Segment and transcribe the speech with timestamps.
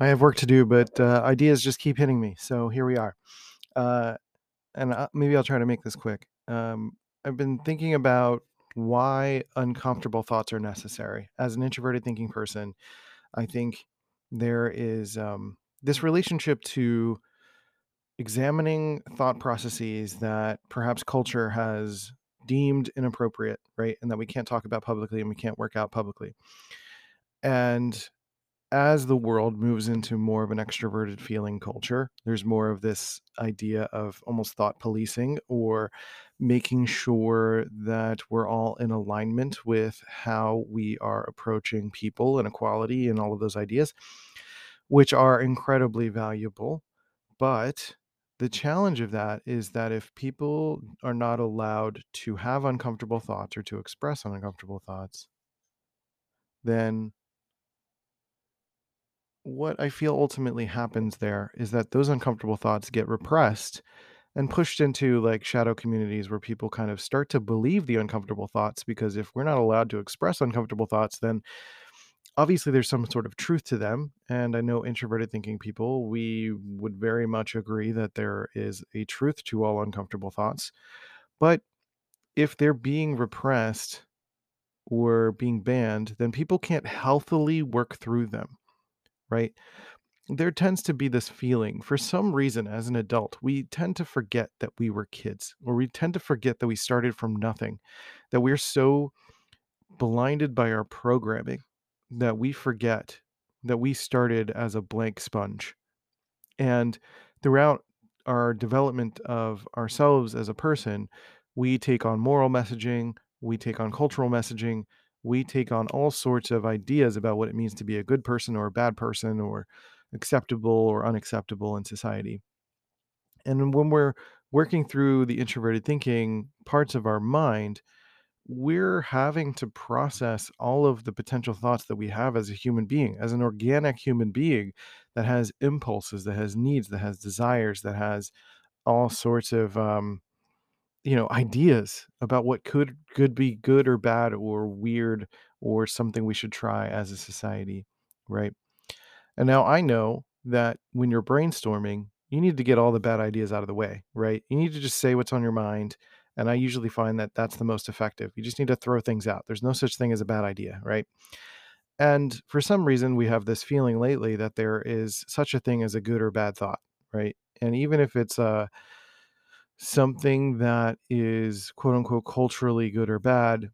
[0.00, 2.34] I have work to do, but uh, ideas just keep hitting me.
[2.38, 3.16] So here we are.
[3.76, 4.14] Uh,
[4.74, 6.26] and uh, maybe I'll try to make this quick.
[6.48, 6.92] Um,
[7.24, 8.42] I've been thinking about
[8.74, 11.28] why uncomfortable thoughts are necessary.
[11.38, 12.74] As an introverted thinking person,
[13.34, 13.84] I think
[14.32, 17.18] there is um, this relationship to
[18.18, 22.12] examining thought processes that perhaps culture has
[22.46, 23.96] deemed inappropriate, right?
[24.00, 26.34] And that we can't talk about publicly and we can't work out publicly.
[27.42, 28.08] And
[28.72, 33.20] as the world moves into more of an extroverted feeling culture, there's more of this
[33.38, 35.90] idea of almost thought policing or
[36.38, 43.08] making sure that we're all in alignment with how we are approaching people and equality
[43.08, 43.92] and all of those ideas,
[44.88, 46.82] which are incredibly valuable.
[47.38, 47.96] But
[48.38, 53.56] the challenge of that is that if people are not allowed to have uncomfortable thoughts
[53.56, 55.28] or to express uncomfortable thoughts,
[56.64, 57.12] then
[59.42, 63.82] what I feel ultimately happens there is that those uncomfortable thoughts get repressed
[64.36, 68.46] and pushed into like shadow communities where people kind of start to believe the uncomfortable
[68.46, 71.42] thoughts because if we're not allowed to express uncomfortable thoughts then
[72.36, 74.12] obviously there's some sort of truth to them.
[74.28, 79.04] And i know introverted thinking people we would very much agree that there is a
[79.04, 80.70] truth to all uncomfortable thoughts.
[81.40, 81.62] But
[82.36, 84.02] if they're being repressed
[84.86, 88.58] or being banned then people can't healthily work through them
[89.30, 89.52] right?
[90.28, 94.04] There tends to be this feeling for some reason as an adult, we tend to
[94.04, 97.78] forget that we were kids, or we tend to forget that we started from nothing,
[98.30, 99.12] that we're so
[99.98, 101.60] blinded by our programming
[102.10, 103.18] that we forget
[103.64, 105.74] that we started as a blank sponge.
[106.58, 106.98] And
[107.42, 107.84] throughout
[108.26, 111.08] our development of ourselves as a person,
[111.54, 114.84] we take on moral messaging, we take on cultural messaging,
[115.22, 118.24] we take on all sorts of ideas about what it means to be a good
[118.24, 119.66] person or a bad person or
[120.14, 122.40] acceptable or unacceptable in society.
[123.46, 124.14] And when we're
[124.52, 127.82] working through the introverted thinking parts of our mind,
[128.48, 132.84] we're having to process all of the potential thoughts that we have as a human
[132.84, 134.72] being, as an organic human being
[135.14, 138.32] that has impulses, that has needs, that has desires, that has
[138.84, 140.20] all sorts of um,
[141.04, 145.26] you know ideas about what could could be good or bad or weird
[145.60, 147.86] or something we should try as a society
[148.28, 148.52] right?
[149.36, 153.20] And now i know that when you're brainstorming you need to get all the bad
[153.20, 154.42] ideas out of the way right?
[154.48, 155.96] You need to just say what's on your mind
[156.36, 158.32] and i usually find that that's the most effective.
[158.36, 159.44] You just need to throw things out.
[159.46, 161.06] There's no such thing as a bad idea right?
[161.98, 165.82] And for some reason we have this feeling lately that there is such a thing
[165.82, 166.80] as a good or bad thought
[167.12, 167.36] right?
[167.60, 168.68] And even if it's a
[169.80, 173.70] something that is quote unquote culturally good or bad,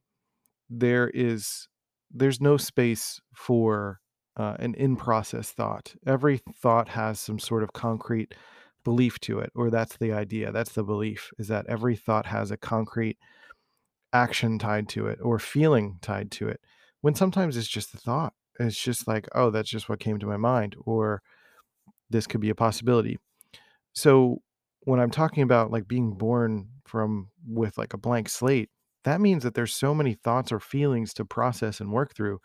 [0.71, 1.69] there is
[2.13, 4.01] there's no space for
[4.37, 5.95] uh, an in process thought.
[6.07, 8.35] Every thought has some sort of concrete
[8.85, 10.53] belief to it, or that's the idea.
[10.53, 13.19] That's the belief is that every thought has a concrete
[14.13, 16.61] action tied to it or feeling tied to it.
[17.01, 18.33] When sometimes it's just the thought.
[18.59, 21.21] It's just like, oh, that's just what came to my mind, or
[22.09, 23.19] this could be a possibility.
[23.93, 24.41] So
[24.87, 28.71] when I'm talking about like being born from with like a blank slate,
[29.03, 32.39] that means that there's so many thoughts or feelings to process and work through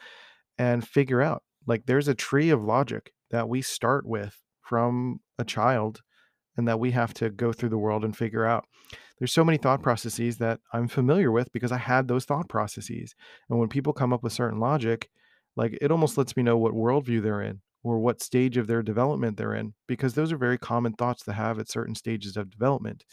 [0.58, 1.44] and figure out.
[1.68, 6.02] Like there's a tree of logic that we start with from a child
[6.58, 8.66] and that we have to go through the world and figure out.
[9.20, 13.14] There's so many thought processes that I'm familiar with because I had those thought processes.
[13.52, 15.12] And when people come up with certain logic,
[15.56, 18.84] like it almost lets me know what worldview they're in or what stage of their
[18.84, 22.52] development they're in, because those are very common thoughts to have at certain stages of
[22.52, 23.04] development.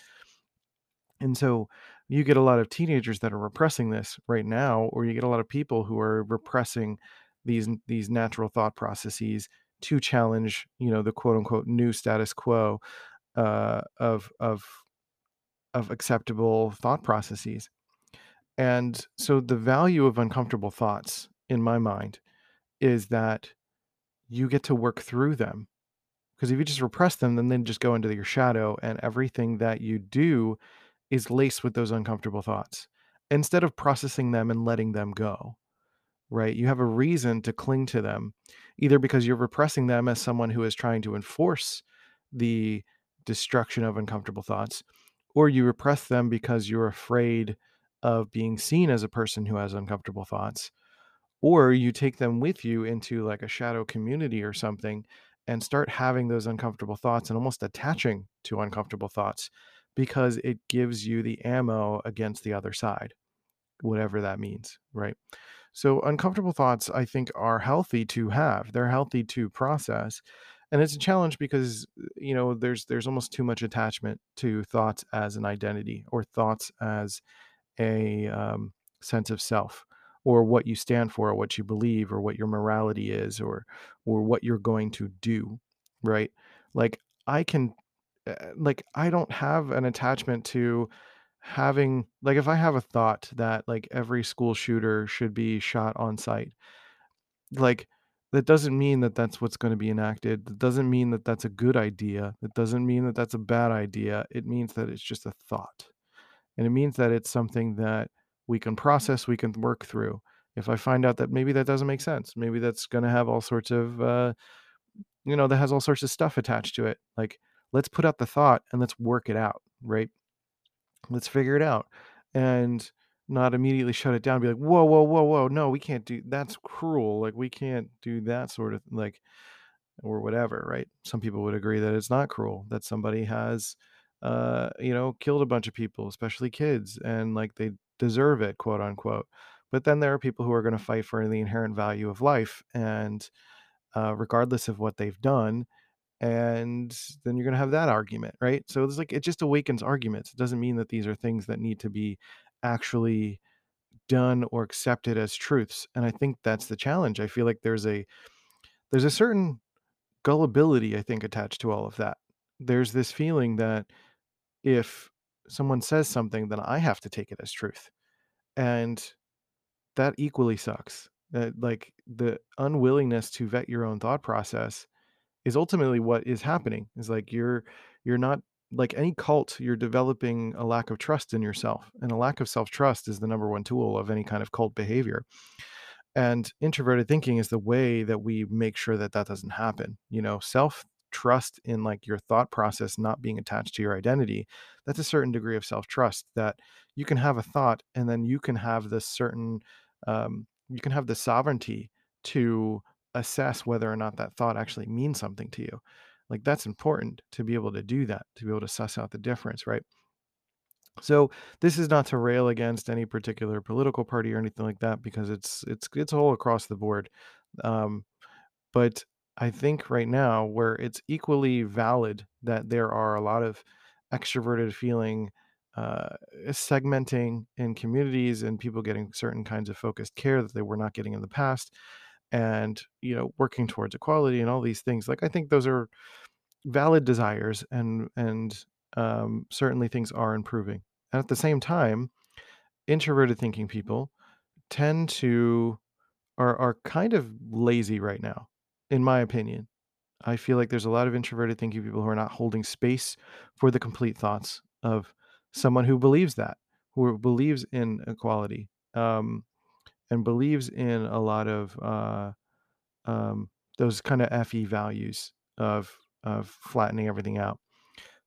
[1.20, 1.68] And so
[2.08, 5.24] you get a lot of teenagers that are repressing this right now, or you get
[5.24, 6.98] a lot of people who are repressing
[7.44, 9.48] these these natural thought processes
[9.80, 12.78] to challenge, you know, the quote unquote new status quo
[13.36, 14.64] uh, of of
[15.74, 17.68] of acceptable thought processes.
[18.56, 22.18] And so the value of uncomfortable thoughts in my mind
[22.80, 23.50] is that
[24.28, 25.68] you get to work through them.
[26.36, 29.58] Because if you just repress them, then they just go into your shadow, and everything
[29.58, 30.58] that you do
[31.10, 32.86] is laced with those uncomfortable thoughts.
[33.30, 35.56] Instead of processing them and letting them go,
[36.30, 36.54] right?
[36.54, 38.34] You have a reason to cling to them,
[38.78, 41.82] either because you're repressing them as someone who is trying to enforce
[42.32, 42.82] the
[43.24, 44.82] destruction of uncomfortable thoughts,
[45.34, 47.56] or you repress them because you're afraid
[48.02, 50.70] of being seen as a person who has uncomfortable thoughts
[51.42, 55.04] or you take them with you into like a shadow community or something
[55.46, 59.50] and start having those uncomfortable thoughts and almost attaching to uncomfortable thoughts
[59.96, 63.14] because it gives you the ammo against the other side
[63.82, 65.14] whatever that means right?
[65.72, 68.72] So uncomfortable thoughts i think are healthy to have.
[68.72, 70.20] They're healthy to process
[70.72, 71.86] and it's a challenge because
[72.16, 76.70] you know there's there's almost too much attachment to thoughts as an identity or thoughts
[76.80, 77.20] as
[77.78, 79.84] a um, sense of self
[80.28, 83.64] or what you stand for or what you believe or what your morality is or
[84.04, 85.58] or what you're going to do
[86.02, 86.30] right?
[86.74, 87.74] Like i can
[88.26, 90.88] uh, like i don't have an attachment to
[91.40, 95.92] having like if i have a thought that like every school shooter should be shot
[95.96, 96.50] on sight
[97.52, 97.86] like
[98.32, 101.44] that doesn't mean that that's what's going to be enacted that doesn't mean that that's
[101.44, 105.02] a good idea that doesn't mean that that's a bad idea it means that it's
[105.02, 105.86] just a thought
[106.56, 108.10] and it means that it's something that
[108.48, 110.20] we can process, we can work through.
[110.56, 113.28] If I find out that maybe that doesn't make sense, maybe that's going to have
[113.28, 114.32] all sorts of, uh,
[115.24, 116.98] you know, that has all sorts of stuff attached to it.
[117.16, 117.38] Like,
[117.72, 120.08] let's put out the thought and let's work it out, right?
[121.10, 121.86] Let's figure it out
[122.34, 122.90] and
[123.28, 124.40] not immediately shut it down.
[124.40, 127.20] Be like, whoa, whoa, whoa, whoa, no, we can't do that's cruel.
[127.20, 129.20] Like, we can't do that sort of like
[130.02, 130.88] or whatever, right?
[131.04, 133.76] Some people would agree that it's not cruel that somebody has,
[134.22, 138.58] uh, you know, killed a bunch of people, especially kids, and like they deserve it,
[138.58, 139.26] quote unquote.
[139.70, 142.20] But then there are people who are going to fight for the inherent value of
[142.20, 143.28] life, and
[143.94, 145.66] uh, regardless of what they've done,
[146.20, 148.64] and then you're going to have that argument, right?
[148.68, 150.32] So it's like it just awakens arguments.
[150.32, 152.18] It doesn't mean that these are things that need to be
[152.62, 153.40] actually
[154.08, 155.86] done or accepted as truths.
[155.94, 157.20] And I think that's the challenge.
[157.20, 158.04] I feel like there's a
[158.90, 159.60] there's a certain
[160.24, 162.16] gullibility, I think, attached to all of that.
[162.58, 163.86] There's this feeling that
[164.64, 165.10] if
[165.48, 167.90] someone says something, then I have to take it as truth.
[168.56, 169.02] And
[169.96, 171.08] that equally sucks.
[171.30, 174.86] That like the unwillingness to vet your own thought process
[175.44, 176.88] is ultimately what is happening.
[176.96, 177.64] Is like you're
[178.04, 178.40] you're not
[178.72, 181.90] like any cult, you're developing a lack of trust in yourself.
[182.00, 184.74] And a lack of self-trust is the number one tool of any kind of cult
[184.74, 185.24] behavior.
[186.14, 189.98] And introverted thinking is the way that we make sure that that doesn't happen.
[190.10, 194.46] You know, self trust in like your thought process not being attached to your identity
[194.86, 196.56] that's a certain degree of self-trust that
[196.96, 199.60] you can have a thought and then you can have this certain
[200.06, 201.90] um, you can have the sovereignty
[202.24, 202.80] to
[203.14, 205.80] assess whether or not that thought actually means something to you
[206.30, 209.10] like that's important to be able to do that to be able to suss out
[209.10, 209.82] the difference right
[211.00, 211.30] so
[211.60, 215.30] this is not to rail against any particular political party or anything like that because
[215.30, 217.08] it's it's it's all across the board.
[217.64, 218.04] Um,
[218.72, 219.04] but
[219.38, 223.62] I think right now where it's equally valid that there are a lot of
[224.12, 225.30] extroverted feeling
[225.76, 226.08] uh,
[226.48, 230.92] segmenting in communities and people getting certain kinds of focused care that they were not
[230.92, 231.72] getting in the past
[232.32, 235.88] and you know working towards equality and all these things like i think those are
[236.66, 238.64] valid desires and and
[238.96, 240.82] um, certainly things are improving.
[241.12, 242.10] And at the same time,
[242.86, 244.10] introverted thinking people
[244.70, 245.78] tend to
[246.36, 248.48] are are kind of lazy right now,
[248.90, 249.68] in my opinion.
[250.24, 253.16] I feel like there's a lot of introverted thinking people who are not holding space
[253.54, 255.14] for the complete thoughts of
[255.52, 256.58] someone who believes that,
[256.94, 259.44] who believes in equality, um,
[260.10, 262.32] and believes in a lot of uh,
[263.04, 267.58] um, those kind of FE values of of flattening everything out.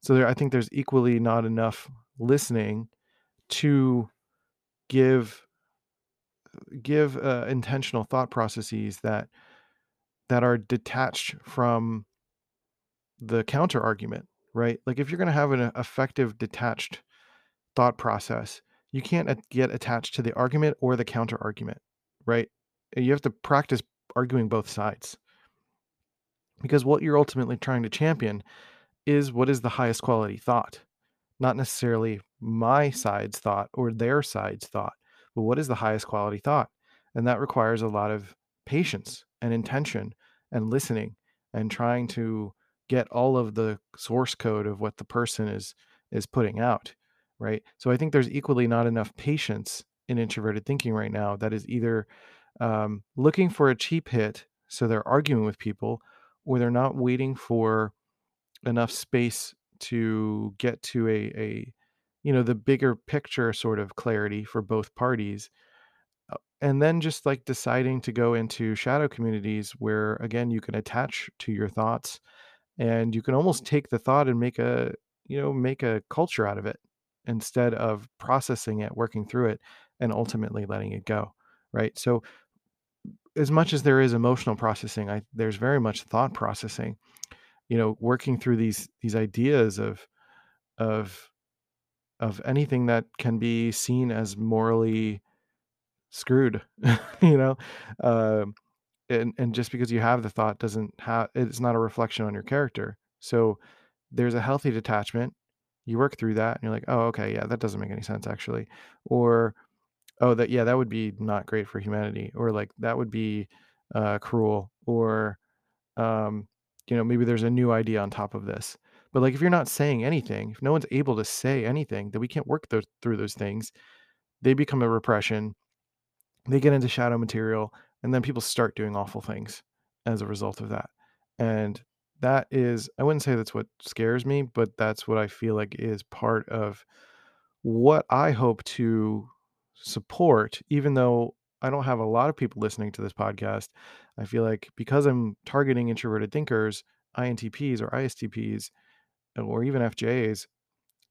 [0.02, 2.88] So there, I think there's equally not enough listening
[3.50, 4.10] to
[4.90, 5.46] give
[6.82, 9.28] give uh, intentional thought processes that
[10.32, 12.06] that are detached from
[13.20, 14.80] the counter argument right?
[14.86, 17.02] Like if you're going to have an effective detached
[17.76, 18.62] thought process
[18.92, 21.80] you can't get attached to the argument or the counter argument
[22.26, 22.48] right?
[22.96, 23.82] You have to practice
[24.16, 25.18] arguing both sides.
[26.62, 28.44] Because what you're ultimately trying to champion
[29.06, 30.82] is what is the highest quality thought
[31.42, 34.94] not necessarily my side's thought or their side's thought,
[35.36, 36.70] but what is the highest quality thought?
[37.16, 38.36] And that requires a lot of
[38.66, 40.14] patience and intention
[40.52, 41.16] and listening
[41.54, 42.54] and trying to
[42.90, 45.76] get all of the source code of what the person is
[46.12, 46.94] is putting out,
[47.40, 47.64] right?
[47.78, 51.68] So I think there's equally not enough patience in introverted thinking right now that is
[51.70, 52.06] either
[52.60, 56.02] um, looking for a cheap hit, so they're arguing with people,
[56.46, 57.94] or they're not waiting for
[58.66, 61.74] enough space to get to a a
[62.24, 65.50] you know the bigger picture sort of clarity for both parties
[66.62, 71.30] and then just like deciding to go into shadow communities where again you can attach
[71.40, 72.20] to your thoughts
[72.78, 74.94] and you can almost take the thought and make a
[75.28, 76.78] you know make a culture out of it
[77.26, 79.60] instead of processing it working through it
[80.00, 81.34] and ultimately letting it go
[81.74, 81.98] right?
[81.98, 82.22] So
[83.38, 86.98] as much as there is emotional processing i there's very much thought processing
[87.70, 90.06] you know working through these these ideas of
[90.78, 91.30] of
[92.20, 95.22] of anything that can be seen as morally
[96.12, 96.62] screwed
[97.22, 97.58] you know
[98.04, 98.46] uh,
[99.10, 102.34] and and just because you have the thought doesn't have it's not a reflection on
[102.34, 102.98] your character.
[103.20, 103.60] So
[104.12, 105.34] there's a healthy detachment.
[105.86, 108.28] You work through that and you're like, "Oh, okay, yeah, that doesn't make any sense
[108.28, 108.68] actually."
[109.06, 109.56] Or,
[110.22, 113.48] "Oh, that yeah, that would be not great for humanity." Or like that would be
[113.96, 115.38] uh cruel or
[115.98, 116.48] um
[116.88, 118.78] you know, maybe there's a new idea on top of this.
[119.14, 122.22] But like if you're not saying anything, if no one's able to say anything, then
[122.22, 122.68] we can't work
[123.02, 123.72] through those things.
[124.42, 125.56] They become a repression
[126.48, 129.62] they get into shadow material and then people start doing awful things
[130.06, 130.90] as a result of that.
[131.38, 131.82] And
[132.22, 135.76] that is i wouldn't say that's what scares me but that's what i feel like
[135.78, 136.86] is part of
[137.64, 139.28] what i hope to
[139.76, 143.68] support even though i don't have a lot of people listening to this podcast.
[144.18, 146.84] I feel like because i'm targeting introverted thinkers
[147.18, 148.70] intps or istps
[149.38, 150.46] or even FJs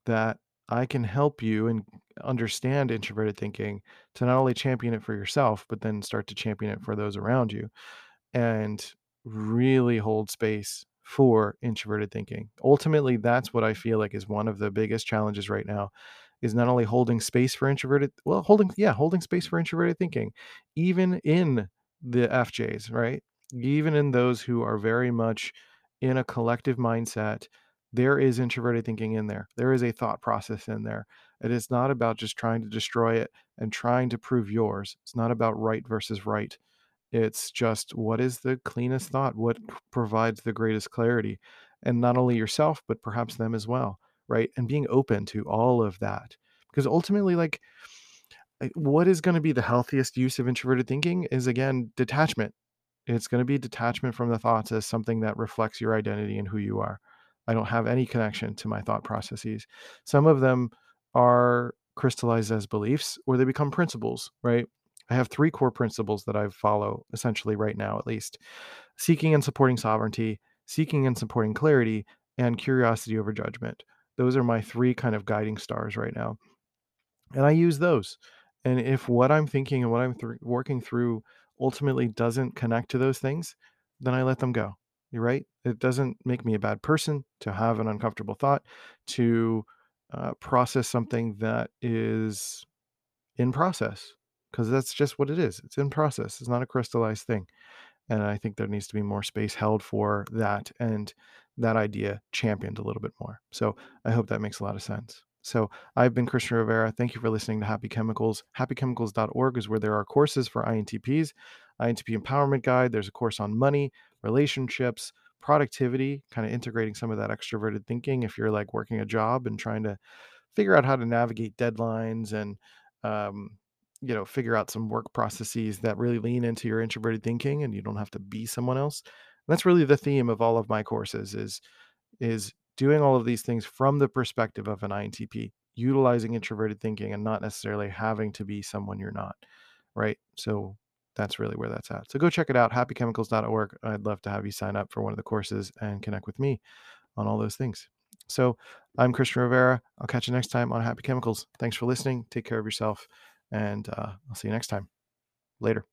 [0.06, 0.38] that
[0.70, 1.82] I can help you and
[2.22, 3.82] understand introverted thinking
[4.16, 7.16] to not only champion it for yourself, but then start to champion it for those
[7.16, 7.68] around you
[8.34, 8.92] and
[9.24, 12.50] really hold space for introverted thinking.
[12.62, 15.90] Ultimately, that's what I feel like is one of the biggest challenges right now
[16.42, 20.32] is not only holding space for introverted, well, holding, yeah, holding space for introverted thinking,
[20.76, 21.68] even in
[22.02, 23.22] the FJs, right?
[23.52, 25.52] Even in those who are very much
[26.00, 27.46] in a collective mindset
[27.92, 29.48] there is introverted thinking in there.
[29.56, 31.06] There is a thought process in there.
[31.42, 34.96] It is not about just trying to destroy it and trying to prove yours.
[35.02, 36.56] It's not about right versus right.
[37.12, 39.34] It's just what is the cleanest thought?
[39.34, 39.58] What
[39.90, 41.40] provides the greatest clarity?
[41.82, 44.50] And not only yourself, but perhaps them as well, right?
[44.56, 46.36] And being open to all of that.
[46.70, 47.60] Because ultimately, like,
[48.60, 52.54] eh, what is going to be the healthiest use of introverted thinking is again detachment.
[53.06, 56.46] It's going to be detachment from the thoughts as something that reflects your identity and
[56.46, 57.00] who you are
[57.46, 59.66] I don't have any connection to my thought processes.
[60.04, 60.70] Some of them
[61.14, 64.66] are crystallized as beliefs or they become principles, right?
[65.10, 68.38] I have three core principles that I follow essentially right now, at least
[68.96, 72.06] seeking and supporting sovereignty, seeking and supporting clarity,
[72.38, 73.82] and curiosity over judgment.
[74.16, 76.36] Those are my three kind of guiding stars right now.
[77.34, 78.18] And I use those.
[78.64, 81.22] And if what I'm thinking and what I'm th- working through
[81.60, 83.56] ultimately doesn't connect to those things,
[84.00, 84.74] then I let them go.
[85.10, 85.44] You're right.
[85.64, 88.62] It doesn't make me a bad person to have an uncomfortable thought,
[89.08, 89.64] to
[90.12, 92.64] uh, process something that is
[93.36, 94.14] in process,
[94.50, 95.60] because that's just what it is.
[95.64, 96.40] It's in process.
[96.40, 97.46] It's not a crystallized thing.
[98.08, 101.12] And I think there needs to be more space held for that and
[101.56, 103.40] that idea championed a little bit more.
[103.52, 105.22] So I hope that makes a lot of sense.
[105.42, 106.92] So I've been Christian Rivera.
[106.92, 108.44] Thank you for listening to Happy Chemicals.
[108.58, 111.32] HappyChemicals.org is where there are courses for INTPs,
[111.80, 112.92] INTP Empowerment Guide.
[112.92, 118.22] There's a course on money, relationships, productivity, kind of integrating some of that extroverted thinking
[118.22, 119.96] if you're like working a job and trying to
[120.56, 122.56] figure out how to navigate deadlines and
[123.04, 123.50] um,
[124.02, 127.74] you know figure out some work processes that really lean into your introverted thinking and
[127.74, 130.68] you don't have to be someone else and that's really the theme of all of
[130.68, 131.60] my courses is
[132.20, 137.12] is doing all of these things from the perspective of an intp utilizing introverted thinking
[137.12, 139.36] and not necessarily having to be someone you're not
[139.94, 140.76] right so
[141.16, 142.10] that's really where that's at.
[142.10, 143.76] So go check it out, happychemicals.org.
[143.82, 146.38] I'd love to have you sign up for one of the courses and connect with
[146.38, 146.60] me
[147.16, 147.88] on all those things.
[148.28, 148.56] So
[148.98, 149.82] I'm Christian Rivera.
[149.98, 151.46] I'll catch you next time on Happy Chemicals.
[151.58, 152.26] Thanks for listening.
[152.30, 153.06] Take care of yourself,
[153.50, 154.88] and uh, I'll see you next time.
[155.60, 155.84] Later.